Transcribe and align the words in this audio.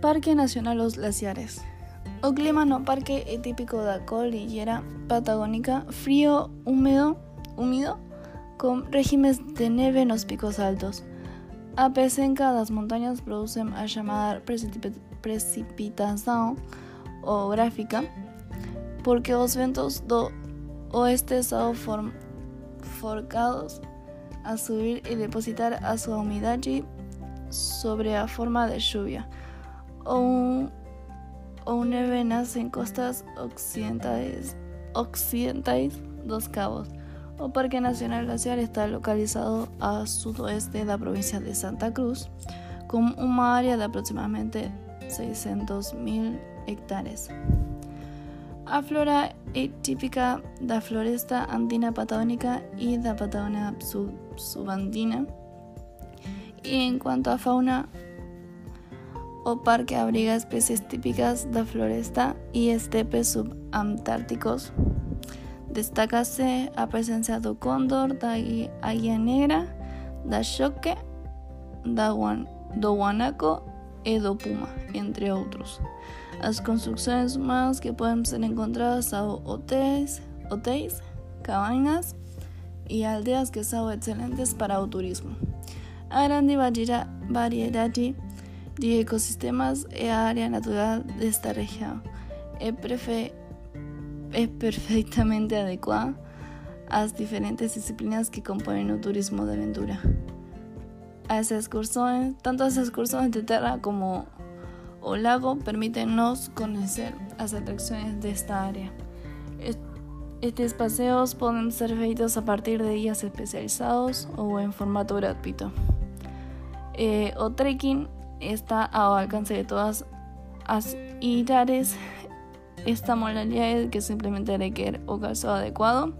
Parque 0.00 0.36
Nacional 0.36 0.78
Los 0.78 0.96
Glaciares. 0.96 1.60
O 2.22 2.32
clima 2.32 2.64
no 2.64 2.84
parque 2.84 3.24
é 3.26 3.36
típico 3.36 3.82
da 3.82 3.98
cordillera 4.06 4.84
patagónica, 5.08 5.84
frío, 5.90 6.50
húmedo, 6.64 7.18
húmido, 7.56 7.98
con 8.58 8.86
regímenes 8.92 9.40
de 9.54 9.68
neve 9.68 10.04
nos 10.04 10.24
picos 10.24 10.60
altos. 10.60 11.02
A 11.76 11.90
pesenca 11.90 12.52
das 12.52 12.70
montañas 12.70 13.20
producen 13.20 13.74
a 13.74 13.88
chamada 13.88 14.40
precipitação 15.20 16.56
gráfica, 17.50 18.04
porque 19.02 19.34
os 19.34 19.56
ventos 19.56 19.98
do 20.06 20.30
oeste 20.92 21.42
são 21.42 21.74
forcados 23.00 23.80
a 24.44 24.56
subir 24.56 25.02
y 25.10 25.16
depositar 25.16 25.84
a 25.84 25.98
su 25.98 26.12
humedad 26.12 26.60
sobre 27.50 28.16
a 28.16 28.28
forma 28.28 28.68
de 28.68 28.78
lluvia 28.78 29.28
o, 30.08 30.18
un, 30.18 30.70
o 31.64 31.84
nevenas 31.84 32.56
en 32.56 32.70
costas 32.70 33.24
occidentales, 33.36 34.56
occidentales 34.94 36.00
dos 36.24 36.48
cabos. 36.48 36.88
O 37.38 37.50
Parque 37.50 37.80
Nacional 37.80 38.24
Glaciar 38.24 38.58
está 38.58 38.88
localizado 38.88 39.68
a 39.78 40.06
sudoeste 40.06 40.78
de 40.78 40.84
la 40.86 40.98
provincia 40.98 41.38
de 41.38 41.54
Santa 41.54 41.92
Cruz, 41.92 42.28
con 42.88 43.14
una 43.18 43.56
área 43.56 43.76
de 43.76 43.84
aproximadamente 43.84 44.72
600.000 45.02 46.40
hectáreas. 46.66 47.28
A 48.66 48.82
flora 48.82 49.32
é 49.54 49.68
típica 49.82 50.42
da 50.60 50.80
floresta 50.80 51.44
andina 51.48 51.92
patagónica 51.92 52.62
y 52.76 52.98
da 52.98 53.14
Patagonia 53.14 53.74
sub 53.78 54.12
subandina. 54.36 55.26
Y 56.62 56.88
en 56.88 56.98
cuanto 56.98 57.30
a 57.30 57.38
fauna, 57.38 57.88
o 59.50 59.56
parque 59.56 59.94
abriga 59.94 60.34
especies 60.34 60.86
típicas 60.88 61.50
da 61.50 61.64
floresta 61.64 62.36
y 62.52 62.68
estepes 62.68 63.28
subantárticos. 63.28 64.72
Destácase 65.72 66.70
a 66.76 66.86
presencia 66.86 67.40
do 67.40 67.54
cóndor, 67.54 68.14
da 68.18 68.32
águia 68.82 69.18
negra, 69.18 69.66
da 70.24 70.42
choque, 70.42 70.94
da 71.84 72.12
do 72.74 72.94
guanaco 72.94 73.62
e 74.04 74.18
do 74.20 74.36
puma, 74.36 74.68
entre 74.92 75.32
outros. 75.32 75.80
As 76.42 76.60
construções 76.60 77.34
humanas 77.34 77.80
que 77.80 77.92
podem 77.92 78.24
ser 78.24 78.42
encontradas 78.42 79.06
são 79.06 79.42
hotéis, 79.44 80.20
cabanas 81.42 82.14
e 82.88 83.04
aldeias 83.04 83.50
que 83.50 83.64
são 83.64 83.90
excelentes 83.90 84.52
para 84.52 84.78
o 84.78 84.86
turismo. 84.86 85.34
A 86.10 86.24
grande 86.26 86.54
variedade 87.30 88.14
de 88.78 89.00
ecossistemas 89.00 89.86
é 89.90 90.12
a 90.12 90.20
área 90.20 90.48
natural 90.48 91.00
desta 91.00 91.52
região. 91.52 92.00
É, 92.60 92.68
é 94.32 94.46
perfeitamente 94.46 95.54
adequada 95.54 96.14
às 96.88 97.12
diferentes 97.12 97.74
disciplinas 97.74 98.28
que 98.28 98.40
compõem 98.40 98.90
o 98.92 98.98
turismo 98.98 99.44
de 99.44 99.52
aventura. 99.52 100.00
As 101.28 101.50
excursões, 101.50 102.34
tanto 102.42 102.62
as 102.62 102.76
excursões 102.76 103.30
de 103.30 103.42
terra 103.42 103.78
como 103.78 104.26
o 105.02 105.14
lago 105.14 105.56
permítenos 105.56 106.48
conocer 106.54 107.14
las 107.38 107.54
atracciones 107.54 108.18
de 108.20 108.30
esta 108.30 108.62
área. 108.62 108.92
Estos 110.40 110.72
paseos 110.72 111.34
pueden 111.34 111.72
ser 111.72 111.96
feitos 111.96 112.36
a 112.36 112.44
partir 112.44 112.80
de 112.80 112.94
guías 112.94 113.24
especializados 113.24 114.28
o 114.36 114.60
en 114.60 114.72
formato 114.72 115.16
gratuito. 115.16 115.72
Eh, 116.94 117.34
o 117.36 117.50
trekking 117.50 118.08
está 118.40 118.84
al 118.84 119.18
alcance 119.18 119.54
de 119.54 119.64
todas 119.64 120.04
las 120.66 120.96
idades. 121.20 121.96
Esta 122.86 123.16
modalidad 123.16 123.70
es 123.70 123.90
que 123.90 124.00
simplemente 124.00 124.56
requiere 124.56 125.00
un 125.06 125.20
calzado 125.20 125.54
adecuado, 125.54 126.14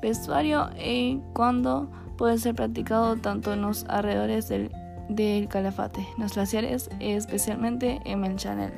vestuario 0.00 0.70
y 0.82 1.20
cuando 1.32 1.90
puede 2.16 2.38
ser 2.38 2.54
practicado 2.54 3.16
tanto 3.16 3.52
en 3.52 3.62
los 3.62 3.84
alrededores 3.84 4.48
del 4.48 4.70
del 5.08 5.48
Calafate, 5.48 6.06
los 6.18 6.34
glaciares, 6.34 6.90
especialmente 7.00 8.00
en 8.04 8.24
el 8.24 8.36
Chanel. 8.36 8.72